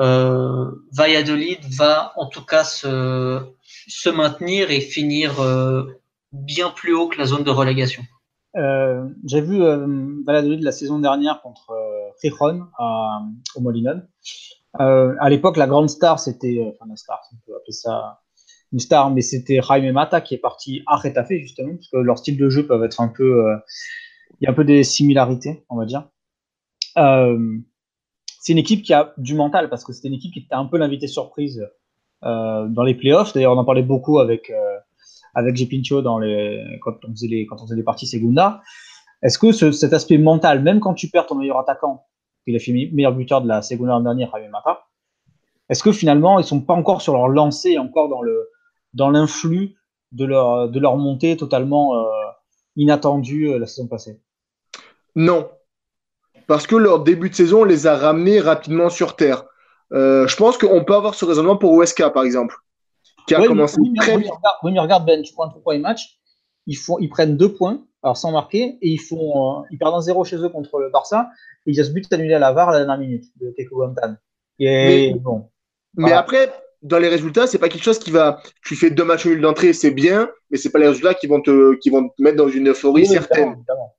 euh, 0.00 0.70
Valladolid 0.92 1.60
va 1.76 2.12
en 2.16 2.26
tout 2.26 2.44
cas 2.44 2.64
se, 2.64 4.10
maintenir 4.10 4.70
et 4.70 4.80
finir 4.80 5.40
euh, 5.40 5.84
bien 6.32 6.70
plus 6.70 6.94
haut 6.94 7.08
que 7.08 7.18
la 7.18 7.26
zone 7.26 7.44
de 7.44 7.50
relégation. 7.50 8.02
Euh, 8.56 9.06
J'ai 9.24 9.40
vu 9.40 9.60
Valladolid 10.26 10.62
la 10.62 10.72
saison 10.72 10.98
dernière 10.98 11.40
contre 11.42 11.72
Gijón 12.22 12.66
au 13.54 13.60
Molinón. 13.60 14.06
à 14.74 15.28
l'époque, 15.28 15.56
la 15.56 15.66
grande 15.66 15.90
star, 15.90 16.18
c'était, 16.18 16.74
enfin 16.74 16.88
la 16.88 16.96
star, 16.96 17.20
on 17.32 17.36
peut 17.46 17.56
appeler 17.56 17.72
ça 17.72 18.20
une 18.72 18.78
star, 18.78 19.10
mais 19.10 19.20
c'était 19.20 19.60
Jaime 19.60 19.92
Mata 19.92 20.20
qui 20.20 20.34
est 20.34 20.38
parti 20.38 20.82
à 20.86 20.96
Retafe 20.96 21.32
justement, 21.40 21.74
parce 21.74 21.88
que 21.88 21.96
leur 21.96 22.18
style 22.18 22.38
de 22.38 22.48
jeu 22.48 22.66
peuvent 22.66 22.84
être 22.84 23.00
un 23.00 23.08
peu 23.08 23.44
il 24.40 24.44
y 24.44 24.46
a 24.46 24.50
un 24.50 24.54
peu 24.54 24.64
des 24.64 24.84
similarités, 24.84 25.64
on 25.68 25.76
va 25.76 25.84
dire. 25.84 26.08
C'est 28.40 28.52
une 28.52 28.58
équipe 28.58 28.82
qui 28.82 28.94
a 28.94 29.12
du 29.18 29.34
mental 29.34 29.68
parce 29.68 29.84
que 29.84 29.92
c'était 29.92 30.08
une 30.08 30.14
équipe 30.14 30.32
qui 30.32 30.40
était 30.40 30.54
un 30.54 30.64
peu 30.64 30.78
l'invité 30.78 31.06
surprise 31.06 31.62
euh, 32.24 32.66
dans 32.68 32.82
les 32.82 32.94
playoffs. 32.94 33.34
D'ailleurs, 33.34 33.52
on 33.52 33.58
en 33.58 33.64
parlait 33.66 33.82
beaucoup 33.82 34.18
avec 34.18 34.48
euh, 34.48 34.78
avec 35.34 35.56
Pincho 35.68 36.00
dans 36.00 36.18
les 36.18 36.64
quand 36.80 36.96
on 37.06 37.10
faisait 37.10 37.28
les 37.28 37.46
quand 37.46 37.56
on 37.60 37.64
faisait 37.64 37.76
les 37.76 37.82
parties 37.82 38.06
Segunda. 38.06 38.62
Est-ce 39.22 39.38
que 39.38 39.52
ce, 39.52 39.70
cet 39.72 39.92
aspect 39.92 40.16
mental, 40.16 40.62
même 40.62 40.80
quand 40.80 40.94
tu 40.94 41.08
perds 41.08 41.26
ton 41.26 41.34
meilleur 41.34 41.58
attaquant, 41.58 42.06
il 42.46 42.56
a 42.56 42.58
fait 42.58 42.72
meilleur 42.72 43.12
buteur 43.12 43.42
de 43.42 43.48
la 43.48 43.60
Segunda 43.60 43.92
l'an 43.92 44.00
dernier, 44.00 44.26
Javier 44.32 44.48
Mata, 44.48 44.86
est-ce 45.68 45.82
que 45.82 45.92
finalement 45.92 46.38
ils 46.38 46.44
sont 46.44 46.62
pas 46.62 46.72
encore 46.72 47.02
sur 47.02 47.12
leur 47.12 47.28
lancée, 47.28 47.76
encore 47.76 48.08
dans 48.08 48.22
le 48.22 48.48
dans 48.94 49.10
l'influx 49.10 49.76
de 50.12 50.24
leur 50.24 50.70
de 50.70 50.80
leur 50.80 50.96
montée 50.96 51.36
totalement 51.36 51.94
euh, 51.94 52.06
inattendue 52.76 53.50
euh, 53.50 53.58
la 53.58 53.66
saison 53.66 53.86
passée? 53.86 54.18
Non. 55.14 55.50
Parce 56.50 56.66
que 56.66 56.74
leur 56.74 57.04
début 57.04 57.30
de 57.30 57.34
saison 57.36 57.62
les 57.62 57.86
a 57.86 57.94
ramenés 57.94 58.40
rapidement 58.40 58.90
sur 58.90 59.14
Terre. 59.14 59.44
Euh, 59.92 60.26
je 60.26 60.34
pense 60.34 60.58
qu'on 60.58 60.84
peut 60.84 60.96
avoir 60.96 61.14
ce 61.14 61.24
raisonnement 61.24 61.56
pour 61.56 61.72
Weska, 61.74 62.10
par 62.10 62.24
exemple, 62.24 62.56
qui 63.28 63.36
a 63.36 63.46
commencé 63.46 63.76
oui, 63.80 63.92
très 63.94 64.16
oui, 64.16 64.28
oui, 64.64 64.76
regarde, 64.80 65.06
Ben, 65.06 65.22
tu 65.22 65.32
prends 65.32 65.44
le 65.44 65.60
premier 65.60 65.78
match, 65.78 66.18
ils, 66.66 66.74
font, 66.74 66.98
ils 66.98 67.08
prennent 67.08 67.36
deux 67.36 67.52
points, 67.52 67.84
alors 68.02 68.16
sans 68.16 68.32
marquer, 68.32 68.78
et 68.82 68.88
ils, 68.88 68.98
font, 68.98 69.60
euh, 69.60 69.62
ils 69.70 69.78
perdent 69.78 69.94
un 69.94 70.00
zéro 70.00 70.24
chez 70.24 70.38
eux 70.38 70.48
contre 70.48 70.80
le 70.80 70.90
Barça, 70.90 71.30
et 71.66 71.70
ils 71.70 71.80
ont 71.80 71.84
ce 71.84 71.90
but 71.90 72.12
annulé 72.12 72.34
à 72.34 72.40
la 72.40 72.50
VAR 72.50 72.70
à 72.70 72.72
la 72.72 72.78
dernière 72.78 72.98
minute 72.98 73.26
de 73.40 73.54
Kekou 73.56 73.76
Guantan. 73.76 74.16
Et 74.58 75.12
mais, 75.12 75.20
bon. 75.20 75.50
Mais 75.98 76.10
après, 76.10 76.52
dans 76.82 76.98
les 76.98 77.08
résultats, 77.08 77.46
c'est 77.46 77.58
pas 77.58 77.68
quelque 77.68 77.84
chose 77.84 78.00
qui 78.00 78.10
va. 78.10 78.42
Tu 78.64 78.74
fais 78.74 78.90
deux 78.90 79.04
matchs 79.04 79.26
nuls 79.26 79.40
d'entrée, 79.40 79.72
c'est 79.72 79.92
bien, 79.92 80.28
mais 80.50 80.58
c'est 80.58 80.70
pas 80.70 80.80
les 80.80 80.88
résultats 80.88 81.14
qui 81.14 81.28
vont 81.28 81.40
te, 81.40 81.76
qui 81.76 81.90
vont 81.90 82.08
te 82.08 82.20
mettre 82.20 82.38
dans 82.38 82.48
une 82.48 82.70
euphorie 82.70 83.06
certaine. 83.06 83.52
Évidemment 83.52 83.94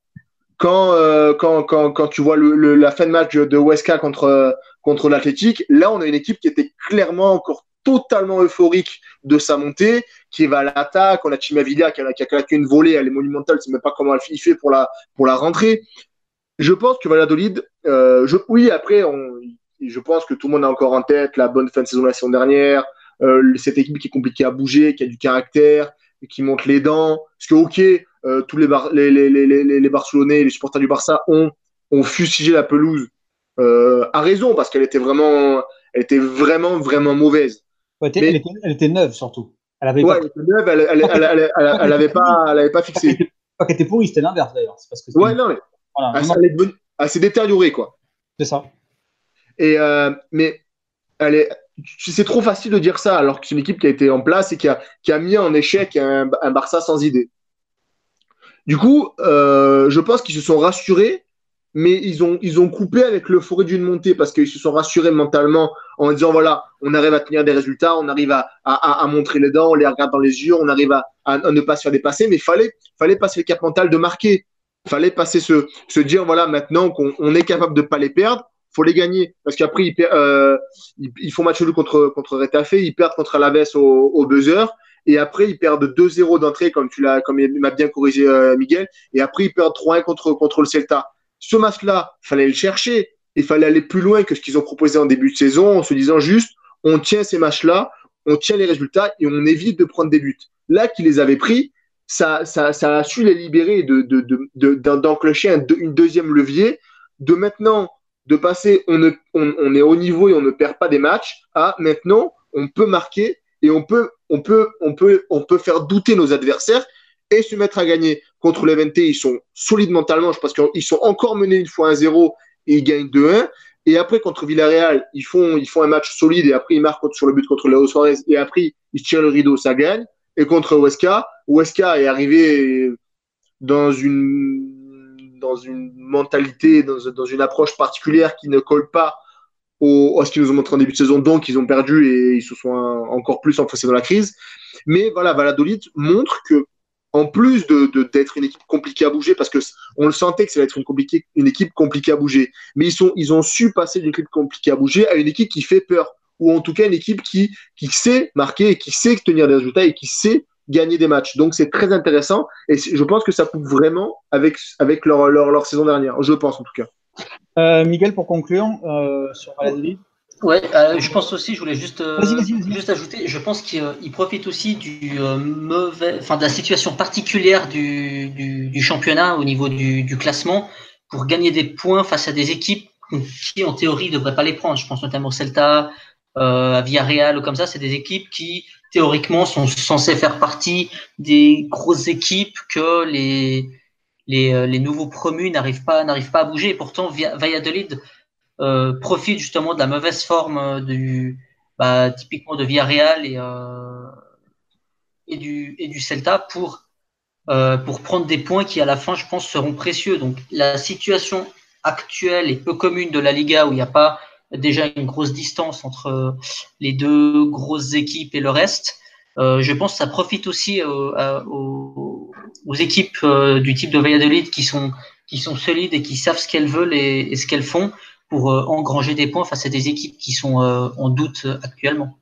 quand, 0.61 0.93
euh, 0.93 1.33
quand, 1.33 1.63
quand, 1.63 1.91
quand, 1.91 2.07
tu 2.07 2.21
vois 2.21 2.37
la 2.37 2.91
fin 2.91 3.07
de 3.07 3.11
match 3.11 3.35
de 3.35 3.57
Weska 3.57 3.97
contre, 3.97 4.55
contre 4.83 5.09
l'Athletic, 5.09 5.65
là, 5.69 5.91
on 5.91 6.01
a 6.01 6.05
une 6.05 6.13
équipe 6.13 6.39
qui 6.39 6.47
était 6.47 6.71
clairement 6.87 7.33
encore 7.33 7.65
totalement 7.83 8.43
euphorique 8.43 9.01
de 9.23 9.39
sa 9.39 9.57
montée, 9.57 10.05
qui 10.29 10.45
va 10.45 10.59
à 10.59 10.63
l'attaque. 10.63 11.25
On 11.25 11.31
a 11.31 11.39
Chimavilla 11.39 11.89
qui 11.89 12.01
a, 12.01 12.13
qui 12.13 12.21
a 12.21 12.25
claqué 12.27 12.55
une 12.55 12.67
volée, 12.67 12.91
elle 12.91 13.07
est 13.07 13.09
monumentale, 13.09 13.55
je 13.55 13.61
ne 13.61 13.63
sais 13.63 13.71
même 13.71 13.81
pas 13.81 13.91
comment 13.97 14.13
elle 14.13 14.37
fait 14.37 14.53
pour 14.53 14.69
la, 14.69 14.87
pour 15.15 15.25
la 15.25 15.35
rentrée. 15.35 15.81
Je 16.59 16.73
pense 16.73 16.99
que 16.99 17.09
Valladolid, 17.09 17.67
euh, 17.87 18.27
oui, 18.47 18.69
après, 18.69 19.03
je 19.81 19.99
pense 19.99 20.25
que 20.25 20.35
tout 20.35 20.45
le 20.47 20.51
monde 20.51 20.65
a 20.65 20.69
encore 20.69 20.93
en 20.93 21.01
tête 21.01 21.37
la 21.37 21.47
bonne 21.47 21.69
fin 21.69 21.81
de 21.81 21.87
saison 21.87 22.03
de 22.03 22.07
la 22.07 22.13
saison 22.13 22.29
dernière, 22.29 22.85
euh, 23.23 23.51
cette 23.55 23.79
équipe 23.79 23.97
qui 23.97 24.09
est 24.09 24.11
compliquée 24.11 24.45
à 24.45 24.51
bouger, 24.51 24.93
qui 24.93 25.05
a 25.05 25.07
du 25.07 25.17
caractère, 25.17 25.91
qui 26.29 26.43
monte 26.43 26.67
les 26.67 26.81
dents. 26.81 27.19
Parce 27.39 27.47
que, 27.47 27.55
ok, 27.55 28.05
euh, 28.25 28.41
tous 28.43 28.57
les, 28.57 28.67
les, 28.93 29.11
les, 29.11 29.29
les, 29.29 29.79
les, 29.79 29.89
Barcelonais, 29.89 30.43
les 30.43 30.49
supporters 30.49 30.79
du 30.79 30.87
Barça 30.87 31.21
ont, 31.27 31.51
ont 31.91 32.03
fustigé 32.03 32.51
la 32.51 32.63
pelouse 32.63 33.07
euh, 33.59 34.07
à 34.13 34.21
raison 34.21 34.55
parce 34.55 34.69
qu'elle 34.69 34.83
était 34.83 34.99
vraiment, 34.99 35.63
elle 35.93 36.03
était 36.03 36.19
vraiment, 36.19 36.77
vraiment 36.79 37.15
mauvaise. 37.15 37.63
Ouais, 37.99 38.11
elle, 38.15 38.35
était, 38.35 38.49
elle, 38.63 38.71
était, 38.71 38.87
neuve 38.87 39.13
surtout. 39.13 39.55
Elle 39.79 39.89
avait 39.89 40.03
ouais, 40.03 40.19
pas... 40.19 40.19
elle 40.19 40.27
était 40.27 40.39
neuve, 40.39 40.67
elle, 40.67 40.87
elle, 40.89 41.09
elle, 41.11 41.51
elle, 41.57 41.77
elle 41.81 41.93
avait 41.93 42.09
pas, 42.09 42.55
pas 42.73 42.81
fixé. 42.81 43.17
Pas 43.57 43.65
qu'elle 43.65 43.75
était 43.75 43.85
pourrie, 43.85 44.07
c'était 44.07 44.21
l'inverse 44.21 44.53
d'ailleurs. 44.53 44.77
Ouais, 45.15 45.35
non, 45.35 45.49
mais 45.49 45.57
voilà, 45.95 46.19
elle, 46.19 46.45
est 46.45 46.49
devenue, 46.49 46.73
elle 46.97 47.09
s'est 47.09 47.19
détériorée 47.19 47.71
quoi. 47.71 47.97
C'est 48.39 48.45
ça. 48.45 48.63
Et 49.57 49.77
euh, 49.77 50.11
mais 50.31 50.61
elle 51.19 51.35
est, 51.35 51.49
c'est 51.97 52.23
trop 52.23 52.41
facile 52.41 52.71
de 52.71 52.79
dire 52.79 52.99
ça 52.99 53.17
alors 53.17 53.41
que 53.41 53.47
c'est 53.47 53.55
une 53.55 53.61
équipe 53.61 53.79
qui 53.79 53.87
a 53.87 53.89
été 53.89 54.09
en 54.09 54.21
place 54.21 54.51
et 54.51 54.57
qui 54.57 54.67
a, 54.67 54.81
qui 55.03 55.11
a 55.11 55.19
mis 55.19 55.37
en 55.37 55.53
échec 55.53 55.95
un, 55.97 56.29
un 56.41 56.51
Barça 56.51 56.81
sans 56.81 57.03
idée. 57.03 57.29
Du 58.67 58.77
coup, 58.77 59.09
euh, 59.19 59.89
je 59.89 59.99
pense 59.99 60.21
qu'ils 60.21 60.35
se 60.35 60.41
sont 60.41 60.59
rassurés, 60.59 61.25
mais 61.73 61.93
ils 61.93 62.23
ont, 62.23 62.37
ils 62.41 62.59
ont 62.59 62.69
coupé 62.69 63.03
avec 63.03 63.29
l'euphorie 63.29 63.65
d'une 63.65 63.81
montée 63.81 64.13
parce 64.13 64.33
qu'ils 64.33 64.47
se 64.47 64.59
sont 64.59 64.71
rassurés 64.71 65.11
mentalement 65.11 65.71
en 65.97 66.11
disant 66.11 66.31
voilà, 66.31 66.63
on 66.81 66.93
arrive 66.93 67.13
à 67.13 67.19
tenir 67.21 67.43
des 67.43 67.53
résultats, 67.53 67.97
on 67.97 68.07
arrive 68.09 68.31
à, 68.31 68.49
à, 68.65 69.03
à 69.03 69.07
montrer 69.07 69.39
les 69.39 69.51
dents, 69.51 69.71
on 69.71 69.75
les 69.75 69.87
regarde 69.87 70.11
dans 70.11 70.19
les 70.19 70.45
yeux, 70.45 70.55
on 70.55 70.67
arrive 70.67 70.91
à, 70.91 71.05
à 71.25 71.37
ne 71.51 71.61
pas 71.61 71.75
se 71.75 71.83
faire 71.83 71.91
dépasser, 71.91 72.27
mais 72.27 72.35
il 72.35 72.41
fallait, 72.41 72.73
fallait 72.99 73.15
passer 73.15 73.39
le 73.41 73.45
cap 73.45 73.61
mental 73.61 73.89
de 73.89 73.97
marquer. 73.97 74.45
Fallait 74.87 75.11
passer 75.11 75.39
ce, 75.39 75.67
se 75.87 75.99
dire 75.99 76.25
voilà, 76.25 76.47
maintenant 76.47 76.89
qu'on 76.89 77.13
on 77.19 77.35
est 77.35 77.43
capable 77.43 77.75
de 77.75 77.81
ne 77.83 77.87
pas 77.87 77.99
les 77.99 78.09
perdre, 78.09 78.49
faut 78.73 78.83
les 78.83 78.95
gagner 78.95 79.35
parce 79.43 79.55
qu'après 79.55 79.85
ils, 79.85 79.95
euh, 80.11 80.57
ils, 80.97 81.31
font 81.31 81.43
match 81.43 81.61
nul 81.61 81.71
contre 81.71 82.07
contre 82.07 82.37
Retafe, 82.37 82.71
ils 82.73 82.95
perdent 82.95 83.13
contre 83.13 83.35
Alaves 83.35 83.67
au, 83.75 84.11
au 84.13 84.25
buzzer 84.25 84.65
et 85.05 85.17
après 85.17 85.49
ils 85.49 85.57
perdent 85.57 85.93
2-0 85.97 86.39
d'entrée 86.39 86.71
comme 86.71 86.89
tu 86.89 87.01
l'as 87.01 87.21
comme 87.21 87.39
il 87.39 87.59
m'a 87.59 87.71
bien 87.71 87.87
corrigé 87.87 88.27
euh, 88.27 88.55
Miguel 88.57 88.87
et 89.13 89.21
après 89.21 89.45
ils 89.45 89.53
perdent 89.53 89.73
3-1 89.73 90.03
contre 90.03 90.33
contre 90.33 90.61
le 90.61 90.67
Celta. 90.67 91.07
Ce 91.39 91.55
match-là, 91.55 92.11
fallait 92.21 92.47
le 92.47 92.53
chercher, 92.53 93.09
il 93.35 93.43
fallait 93.43 93.65
aller 93.65 93.81
plus 93.81 94.01
loin 94.01 94.23
que 94.23 94.35
ce 94.35 94.41
qu'ils 94.41 94.57
ont 94.57 94.61
proposé 94.61 94.99
en 94.99 95.05
début 95.05 95.31
de 95.31 95.35
saison 95.35 95.79
en 95.79 95.83
se 95.83 95.93
disant 95.93 96.19
juste 96.19 96.53
on 96.83 96.99
tient 96.99 97.23
ces 97.23 97.39
matchs-là, 97.39 97.91
on 98.25 98.37
tient 98.37 98.57
les 98.57 98.65
résultats 98.65 99.13
et 99.19 99.27
on 99.27 99.45
évite 99.45 99.79
de 99.79 99.85
prendre 99.85 100.11
des 100.11 100.19
buts. 100.19 100.37
Là 100.69 100.87
qu'ils 100.87 101.05
les 101.05 101.19
avaient 101.19 101.37
pris, 101.37 101.73
ça, 102.05 102.45
ça, 102.45 102.67
a 102.67 103.03
su 103.03 103.23
les 103.23 103.33
libérer 103.33 103.83
de 103.83 104.01
d'enclencher 104.95 105.57
de, 105.57 105.63
de, 105.63 105.73
un, 105.75 105.77
une 105.77 105.93
deuxième 105.93 106.33
levier 106.33 106.79
de 107.19 107.33
maintenant 107.35 107.89
de 108.27 108.35
passer 108.35 108.83
on, 108.87 108.97
ne, 108.97 109.11
on 109.33 109.73
est 109.73 109.81
au 109.81 109.95
niveau 109.95 110.27
et 110.27 110.33
on 110.33 110.41
ne 110.41 110.51
perd 110.51 110.77
pas 110.77 110.89
des 110.89 110.99
matchs 110.99 111.41
à 111.55 111.75
maintenant 111.79 112.33
on 112.53 112.67
peut 112.67 112.85
marquer 112.85 113.37
et 113.61 113.69
on 113.69 113.83
peut, 113.83 114.09
on 114.29 114.41
peut, 114.41 114.69
on 114.79 114.93
peut, 114.93 115.25
on 115.29 115.41
peut 115.41 115.57
faire 115.57 115.81
douter 115.81 116.15
nos 116.15 116.33
adversaires 116.33 116.85
et 117.29 117.41
se 117.41 117.55
mettre 117.55 117.77
à 117.77 117.85
gagner. 117.85 118.21
Contre 118.39 118.65
20, 118.65 118.97
ils 118.97 119.13
sont 119.13 119.39
solides 119.53 119.91
mentalement, 119.91 120.33
je 120.33 120.39
pense 120.39 120.53
qu'ils 120.53 120.83
sont 120.83 120.99
encore 121.01 121.35
menés 121.35 121.57
une 121.57 121.67
fois 121.67 121.93
1-0 121.93 122.31
et 122.67 122.77
ils 122.77 122.83
gagnent 122.83 123.07
2-1. 123.07 123.49
et 123.85 123.97
après 123.97 124.19
contre 124.19 124.45
Villarreal, 124.45 125.07
ils 125.13 125.23
font, 125.23 125.57
ils 125.57 125.67
font 125.67 125.83
un 125.83 125.87
match 125.87 126.17
solide 126.17 126.45
et 126.47 126.53
après 126.53 126.75
ils 126.75 126.81
marquent 126.81 127.13
sur 127.13 127.27
le 127.27 127.33
but 127.33 127.47
contre 127.47 127.67
Leo 127.69 127.87
Suarez 127.87 128.17
et 128.27 128.37
après 128.37 128.73
ils 128.93 129.01
tirent 129.01 129.21
le 129.21 129.29
rideau, 129.29 129.57
ça 129.57 129.73
gagne. 129.73 130.05
Et 130.37 130.45
contre 130.45 130.77
Huesca, 130.77 131.27
Huesca 131.47 131.99
est 131.99 132.07
arrivé 132.07 132.91
dans 133.59 133.91
une, 133.91 135.39
dans 135.39 135.55
une 135.55 135.91
mentalité, 135.95 136.83
dans 136.83 137.25
une 137.25 137.41
approche 137.41 137.75
particulière 137.77 138.35
qui 138.35 138.49
ne 138.49 138.59
colle 138.59 138.89
pas 138.91 139.15
à 139.81 140.25
ce 140.25 140.31
qu'ils 140.31 140.43
nous 140.43 140.51
ont 140.51 140.55
montré 140.55 140.75
en 140.75 140.77
début 140.77 140.91
de 140.91 140.97
saison, 140.97 141.19
donc 141.19 141.49
ils 141.49 141.57
ont 141.57 141.65
perdu 141.65 142.07
et 142.07 142.35
ils 142.37 142.41
se 142.41 142.55
sont 142.55 142.69
encore 142.69 143.41
plus 143.41 143.59
enfoncés 143.59 143.87
dans 143.87 143.93
la 143.93 144.01
crise. 144.01 144.35
Mais 144.85 145.09
voilà, 145.11 145.33
Valladolid 145.33 145.81
montre 145.95 146.41
que 146.47 146.65
en 147.13 147.25
plus 147.25 147.67
de 147.67 147.87
d'être 148.13 148.37
une 148.37 148.45
équipe 148.45 148.61
compliquée 148.67 149.05
à 149.05 149.09
bouger, 149.09 149.35
parce 149.35 149.49
que 149.49 149.59
on 149.97 150.05
le 150.05 150.11
sentait 150.11 150.45
que 150.45 150.51
ça 150.51 150.59
allait 150.59 150.65
être 150.65 150.77
une, 151.35 151.47
équipe 151.47 151.73
compliquée 151.73 152.11
à 152.11 152.15
bouger, 152.15 152.51
mais 152.75 152.87
ils 152.87 152.91
sont 152.91 153.11
ils 153.15 153.33
ont 153.33 153.41
su 153.41 153.73
passer 153.73 153.99
d'une 153.99 154.09
équipe 154.09 154.29
compliquée 154.29 154.71
à 154.71 154.75
bouger 154.75 155.07
à 155.07 155.15
une 155.15 155.27
équipe 155.27 155.49
qui 155.49 155.61
fait 155.61 155.81
peur, 155.81 156.13
ou 156.39 156.51
en 156.51 156.61
tout 156.61 156.73
cas 156.73 156.85
une 156.85 156.93
équipe 156.93 157.21
qui 157.21 157.51
qui 157.75 157.87
sait 157.87 158.31
marquer, 158.35 158.69
et 158.69 158.77
qui 158.77 158.91
sait 158.91 159.17
tenir 159.17 159.47
des 159.47 159.55
résultats 159.55 159.83
et 159.83 159.93
qui 159.93 160.07
sait 160.07 160.45
gagner 160.69 160.97
des 160.97 161.07
matchs. 161.07 161.35
Donc 161.37 161.53
c'est 161.53 161.69
très 161.69 161.91
intéressant 161.91 162.47
et 162.69 162.77
je 162.77 163.03
pense 163.03 163.23
que 163.23 163.31
ça 163.31 163.45
pousse 163.45 163.67
vraiment 163.67 164.15
avec 164.31 164.57
avec 164.79 165.05
leur, 165.05 165.29
leur 165.29 165.65
saison 165.65 165.85
dernière. 165.85 166.21
Je 166.21 166.33
pense 166.33 166.59
en 166.59 166.63
tout 166.63 166.73
cas. 166.75 166.87
Euh, 167.57 167.85
Miguel, 167.85 168.13
pour 168.13 168.27
conclure 168.27 168.67
euh, 168.83 169.33
sur 169.33 169.53
Valladolid. 169.59 169.97
Ouais, 170.41 170.61
euh, 170.73 170.99
je 170.99 171.11
pense 171.11 171.31
aussi, 171.33 171.53
je 171.53 171.59
voulais 171.59 171.75
juste, 171.75 172.01
euh, 172.01 172.19
juste 172.67 172.89
ajouter, 172.89 173.27
je 173.27 173.37
pense 173.37 173.61
qu'il 173.61 174.11
profite 174.11 174.47
aussi 174.47 174.73
du 174.75 175.19
mauvais, 175.19 176.17
enfin 176.19 176.35
de 176.37 176.41
la 176.41 176.49
situation 176.49 176.93
particulière 176.93 177.67
du, 177.67 178.29
du, 178.29 178.69
du 178.69 178.81
championnat 178.81 179.35
au 179.35 179.43
niveau 179.43 179.69
du, 179.69 180.01
du, 180.01 180.17
classement 180.17 180.67
pour 181.11 181.27
gagner 181.27 181.51
des 181.51 181.65
points 181.65 182.03
face 182.03 182.27
à 182.27 182.31
des 182.31 182.49
équipes 182.49 182.89
qui 183.53 183.63
en 183.63 183.73
théorie 183.73 184.09
ne 184.09 184.17
devraient 184.17 184.33
pas 184.33 184.41
les 184.41 184.53
prendre. 184.53 184.77
Je 184.77 184.87
pense 184.87 185.03
notamment 185.03 185.27
au 185.27 185.31
Celta, 185.31 185.91
à 186.35 186.81
Villarreal 186.81 187.37
ou 187.37 187.41
comme 187.41 187.55
ça, 187.55 187.67
c'est 187.67 187.77
des 187.77 187.93
équipes 187.93 188.27
qui 188.31 188.65
théoriquement 188.91 189.45
sont 189.45 189.67
censées 189.67 190.15
faire 190.15 190.39
partie 190.39 190.89
des 191.19 191.67
grosses 191.69 192.07
équipes 192.07 192.57
que 192.73 193.05
les 193.05 193.69
les, 194.31 194.67
les 194.67 194.79
nouveaux 194.79 195.07
promus 195.07 195.51
n'arrivent 195.51 195.83
pas 195.83 196.03
n'arrivent 196.03 196.31
pas 196.31 196.41
à 196.41 196.45
bouger. 196.45 196.69
Et 196.69 196.73
pourtant, 196.73 197.09
Valladolid 197.09 197.99
euh, 198.61 198.93
profite 198.99 199.39
justement 199.39 199.73
de 199.73 199.79
la 199.79 199.87
mauvaise 199.87 200.23
forme 200.23 200.57
euh, 200.59 200.81
du, 200.81 201.39
bah, 201.79 202.11
typiquement 202.11 202.55
de 202.55 202.63
Villarreal 202.63 203.25
et, 203.25 203.37
euh, 203.37 204.05
et, 205.27 205.37
du, 205.37 205.75
et 205.79 205.99
Celta 205.99 206.37
pour, 206.37 206.83
euh, 207.49 207.77
prendre 207.77 208.27
des 208.27 208.37
points 208.37 208.63
qui 208.63 208.79
à 208.79 208.85
la 208.85 208.97
fin, 208.97 209.15
je 209.15 209.25
pense, 209.27 209.47
seront 209.47 209.73
précieux. 209.73 210.17
Donc 210.17 210.37
la 210.51 210.77
situation 210.77 211.47
actuelle 211.81 212.51
est 212.51 212.57
peu 212.57 212.75
commune 212.75 213.09
de 213.09 213.17
la 213.17 213.31
Liga 213.31 213.65
où 213.65 213.71
il 213.71 213.75
n'y 213.75 213.81
a 213.81 213.87
pas 213.87 214.19
déjà 214.51 214.85
une 214.95 215.07
grosse 215.07 215.33
distance 215.33 215.83
entre 215.83 216.37
les 216.79 216.93
deux 216.93 217.45
grosses 217.45 217.93
équipes 217.93 218.35
et 218.35 218.41
le 218.41 218.51
reste. 218.51 218.99
Euh, 219.39 219.61
je 219.61 219.73
pense 219.73 219.93
que 219.93 219.97
ça 219.99 220.07
profite 220.07 220.45
aussi 220.45 220.83
aux, 220.83 221.15
aux, 221.47 222.10
équipes 222.79 223.25
du 223.61 223.73
type 223.73 223.91
de 223.91 223.99
Valladolid 223.99 224.49
qui 224.49 224.63
sont, 224.63 224.91
qui 225.31 225.37
sont 225.37 225.55
solides 225.55 225.93
et 225.93 226.01
qui 226.01 226.17
savent 226.17 226.37
ce 226.37 226.47
qu'elles 226.47 226.67
veulent 226.67 226.93
et, 226.93 227.35
ce 227.37 227.47
qu'elles 227.47 227.63
font 227.63 227.91
pour 228.29 228.51
euh, 228.51 228.63
engranger 228.67 229.15
des 229.15 229.27
points 229.27 229.45
face 229.45 229.65
à 229.65 229.69
des 229.69 229.87
équipes 229.87 230.17
qui 230.17 230.33
sont 230.33 230.61
euh, 230.61 230.89
en 230.97 231.09
doute 231.09 231.47
actuellement 231.63 232.17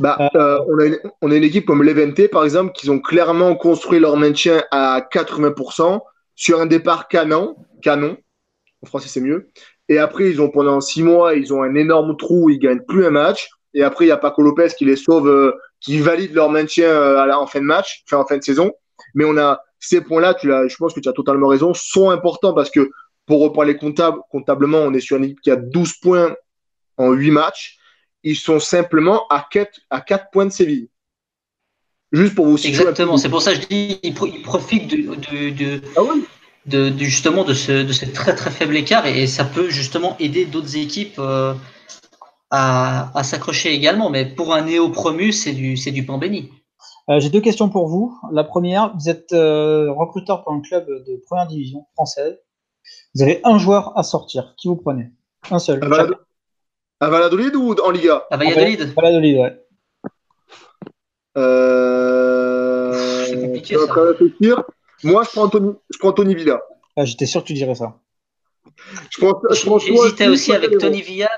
bah, 0.00 0.18
euh, 0.34 0.58
on, 0.68 0.78
a 0.78 0.84
une, 0.84 0.98
on, 1.22 1.30
a 1.30 1.36
une, 1.36 1.44
équipe 1.44 1.64
comme 1.64 1.82
l'Eventé, 1.82 2.28
par 2.28 2.44
exemple, 2.44 2.72
qui 2.72 2.90
ont 2.90 3.00
clairement 3.00 3.54
construit 3.54 3.98
leur 3.98 4.18
maintien 4.18 4.62
à 4.70 5.00
80% 5.00 6.00
sur 6.34 6.60
un 6.60 6.66
départ 6.66 7.08
canon, 7.08 7.56
canon. 7.80 8.18
En 8.82 8.86
français, 8.86 9.08
c'est 9.08 9.22
mieux. 9.22 9.48
Et 9.88 9.98
après, 9.98 10.28
ils 10.28 10.42
ont 10.42 10.50
pendant 10.50 10.82
six 10.82 11.02
mois, 11.02 11.34
ils 11.34 11.54
ont 11.54 11.62
un 11.62 11.74
énorme 11.74 12.18
trou, 12.18 12.50
ils 12.50 12.58
gagnent 12.58 12.84
plus 12.86 13.06
un 13.06 13.10
match. 13.10 13.48
Et 13.72 13.82
après, 13.82 14.04
il 14.04 14.08
y 14.08 14.12
a 14.12 14.18
Paco 14.18 14.42
Lopez 14.42 14.68
qui 14.76 14.84
les 14.84 14.96
sauve, 14.96 15.54
qui 15.80 15.98
valide 16.00 16.34
leur 16.34 16.50
maintien 16.50 17.26
en 17.32 17.46
fin 17.46 17.60
de 17.60 17.64
match, 17.64 18.04
enfin 18.06 18.22
en 18.22 18.26
fin 18.26 18.36
de 18.36 18.44
saison. 18.44 18.72
Mais 19.14 19.24
on 19.24 19.38
a 19.38 19.62
ces 19.80 20.00
points-là, 20.00 20.34
tu 20.34 20.48
je 20.48 20.76
pense 20.76 20.92
que 20.92 21.00
tu 21.00 21.08
as 21.08 21.12
totalement 21.12 21.48
raison, 21.48 21.72
sont 21.74 22.10
importants 22.10 22.52
parce 22.52 22.70
que 22.70 22.90
pour 23.26 23.42
reparler 23.42 23.76
comptable, 23.76 24.18
comptablement, 24.30 24.78
on 24.78 24.94
est 24.94 25.00
sur 25.00 25.18
une 25.18 25.24
équipe 25.24 25.40
qui 25.40 25.50
a 25.50 25.56
12 25.56 25.94
points 25.94 26.34
en 26.96 27.12
8 27.12 27.30
matchs. 27.30 27.78
Ils 28.24 28.36
sont 28.36 28.58
simplement 28.58 29.28
à 29.28 29.46
4, 29.50 29.80
à 29.90 30.00
4 30.00 30.30
points 30.32 30.46
de 30.46 30.50
Séville. 30.50 30.88
Juste 32.10 32.34
pour 32.34 32.46
vous 32.46 32.56
situer. 32.56 32.80
Exactement, 32.80 33.18
c'est 33.18 33.28
pour 33.28 33.42
ça 33.42 33.54
que 33.54 33.60
je 33.60 33.66
dis 33.66 34.00
ils 34.02 34.14
profitent 34.14 34.88
de, 34.88 35.14
de, 35.50 35.82
ah 35.94 36.00
de, 36.64 36.88
de, 36.88 37.04
justement 37.04 37.44
de 37.44 37.52
ce, 37.52 37.82
de 37.82 37.92
ce 37.92 38.06
très 38.06 38.34
très 38.34 38.50
faible 38.50 38.76
écart 38.76 39.06
et, 39.06 39.26
ça 39.26 39.44
peut 39.44 39.68
justement 39.68 40.16
aider 40.18 40.46
d'autres 40.46 40.76
équipes 40.76 41.18
euh, 41.18 41.54
à, 42.50 43.16
à 43.16 43.22
s'accrocher 43.22 43.74
également. 43.74 44.08
Mais 44.08 44.24
pour 44.24 44.54
un 44.54 44.62
néo-promu, 44.62 45.32
c'est 45.32 45.52
du, 45.52 45.74
du 45.74 46.06
pain 46.06 46.16
béni. 46.16 46.50
Euh, 47.10 47.20
j'ai 47.20 47.30
deux 47.30 47.40
questions 47.40 47.70
pour 47.70 47.88
vous. 47.88 48.18
La 48.32 48.44
première, 48.44 48.94
vous 48.96 49.08
êtes 49.08 49.32
euh, 49.32 49.90
recruteur 49.92 50.44
pour 50.44 50.52
un 50.52 50.60
club 50.60 50.86
de 50.86 51.16
première 51.26 51.46
division 51.46 51.86
française. 51.94 52.38
Vous 53.14 53.22
avez 53.22 53.40
un 53.44 53.58
joueur 53.58 53.96
à 53.96 54.02
sortir. 54.02 54.54
Qui 54.58 54.68
vous 54.68 54.76
prenez? 54.76 55.10
Un 55.50 55.58
seul. 55.58 55.82
À, 57.00 57.08
Valladolid 57.08 57.54
ou 57.56 57.74
en 57.74 57.90
Liga? 57.90 58.26
À 58.30 58.36
Valladolid. 58.36 58.92
À 58.96 59.00
Valladolid, 59.00 59.38
ouais. 59.38 59.64
Euh... 61.38 62.92
C'est 63.26 63.40
compliqué, 63.40 63.76
ça. 63.76 64.66
Moi, 65.04 65.22
je 65.22 65.30
prends 65.30 65.44
Anthony, 65.44 65.74
je 65.90 65.98
prends 65.98 66.12
Tony 66.12 66.34
Villa. 66.34 66.60
Ah, 66.96 67.04
J'étais 67.04 67.26
sûr 67.26 67.42
que 67.42 67.46
tu 67.46 67.52
dirais 67.54 67.76
ça. 67.76 67.98
Je 69.10 69.20
pense, 69.20 69.36
je 69.50 69.86
J'hésitais 69.86 70.28
aussi 70.28 70.52
avec 70.52 70.76
Tony 70.78 71.00
Villa. 71.00 71.30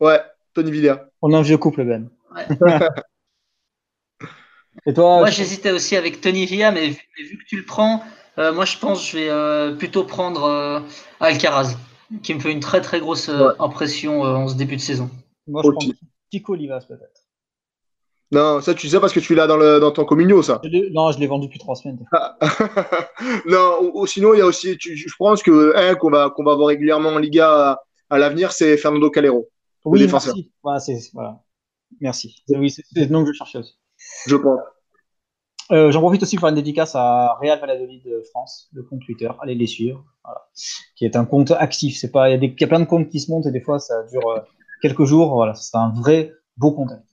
Mais... 0.00 0.06
Ouais, 0.06 0.20
Tony 0.54 0.70
Villa. 0.70 1.08
On 1.22 1.32
a 1.32 1.38
un 1.38 1.42
vieux 1.42 1.58
couple, 1.58 1.84
Ben. 1.84 2.10
Ouais. 2.34 2.78
Et 4.84 4.92
toi 4.92 5.18
Moi, 5.18 5.30
j'hésitais 5.30 5.70
aussi 5.70 5.96
avec 5.96 6.20
Tony 6.20 6.46
Villa, 6.46 6.70
mais 6.70 6.88
vu, 6.88 7.38
que 7.38 7.44
tu 7.46 7.56
le 7.56 7.64
prends, 7.64 8.02
euh, 8.38 8.52
moi, 8.52 8.64
je 8.64 8.78
pense 8.78 9.00
que 9.00 9.06
je 9.06 9.16
vais 9.16 9.30
euh, 9.30 9.74
plutôt 9.74 10.04
prendre 10.04 10.44
euh, 10.44 10.80
Alcaraz, 11.20 11.76
qui 12.22 12.34
me 12.34 12.40
fait 12.40 12.52
une 12.52 12.60
très 12.60 12.80
très 12.80 13.00
grosse 13.00 13.30
impression 13.58 14.22
en 14.22 14.48
ce 14.48 14.54
début 14.54 14.76
de 14.76 14.80
saison. 14.80 15.10
Moi, 15.46 15.62
je 15.64 15.70
prends 15.70 15.92
Tico 16.30 16.52
Olivas 16.52 16.84
peut-être. 16.86 17.22
Non, 18.32 18.60
ça 18.60 18.74
tu 18.74 18.88
sais 18.88 18.98
parce 18.98 19.12
que 19.12 19.20
tu 19.20 19.36
l'as 19.36 19.46
dans, 19.46 19.56
le, 19.56 19.78
dans 19.78 19.92
ton 19.92 20.04
communio, 20.04 20.42
ça. 20.42 20.60
non, 20.90 21.12
je 21.12 21.20
l'ai 21.20 21.28
vendu 21.28 21.46
depuis 21.46 21.60
trois 21.60 21.76
semaines. 21.76 22.04
non, 23.46 23.92
ou, 23.94 24.04
sinon 24.08 24.34
il 24.34 24.38
y 24.38 24.40
a 24.40 24.46
aussi, 24.46 24.76
je 24.80 25.14
pense 25.16 25.44
que 25.44 25.76
un 25.76 25.94
qu'on 25.94 26.10
va 26.10 26.30
qu'on 26.30 26.42
va 26.42 26.56
voir 26.56 26.66
régulièrement 26.66 27.10
en 27.10 27.18
Liga 27.18 27.80
à, 28.10 28.18
l'avenir, 28.18 28.50
c'est 28.50 28.76
Fernando 28.78 29.10
Calero. 29.10 29.48
Oui, 29.84 30.04
merci. 30.10 30.50
Voilà, 30.64 30.80
voilà. 31.14 31.40
Merci. 32.00 32.42
Oui, 32.48 32.68
c'est 32.68 32.82
le 32.96 33.06
nom 33.06 33.24
que 33.24 33.32
je 33.32 33.36
cherchais 33.36 33.58
aussi. 33.58 33.76
Je 34.26 34.36
pense. 34.36 34.60
Euh, 35.72 35.90
j'en 35.90 36.00
profite 36.00 36.22
aussi 36.22 36.36
pour 36.36 36.42
faire 36.42 36.50
une 36.50 36.54
dédicace 36.54 36.94
à 36.94 37.36
Real 37.40 37.58
Valladolid 37.58 38.04
France, 38.30 38.68
le 38.72 38.84
compte 38.84 39.00
Twitter. 39.04 39.28
Allez 39.40 39.54
les 39.54 39.66
suivre. 39.66 40.04
Voilà. 40.24 40.42
Qui 40.96 41.04
est 41.04 41.16
un 41.16 41.24
compte 41.24 41.50
actif. 41.50 42.02
Il 42.02 42.56
y, 42.60 42.64
a 42.64 42.66
plein 42.66 42.80
de 42.80 42.84
comptes 42.84 43.08
qui 43.08 43.20
se 43.20 43.30
montent 43.30 43.46
et 43.46 43.50
des 43.50 43.60
fois 43.60 43.78
ça 43.78 44.04
dure 44.04 44.28
euh, 44.28 44.40
quelques 44.80 45.04
jours. 45.04 45.34
Voilà, 45.34 45.54
c'est 45.54 45.76
un 45.76 45.92
vrai 45.92 46.32
beau 46.56 46.72
contact. 46.72 47.04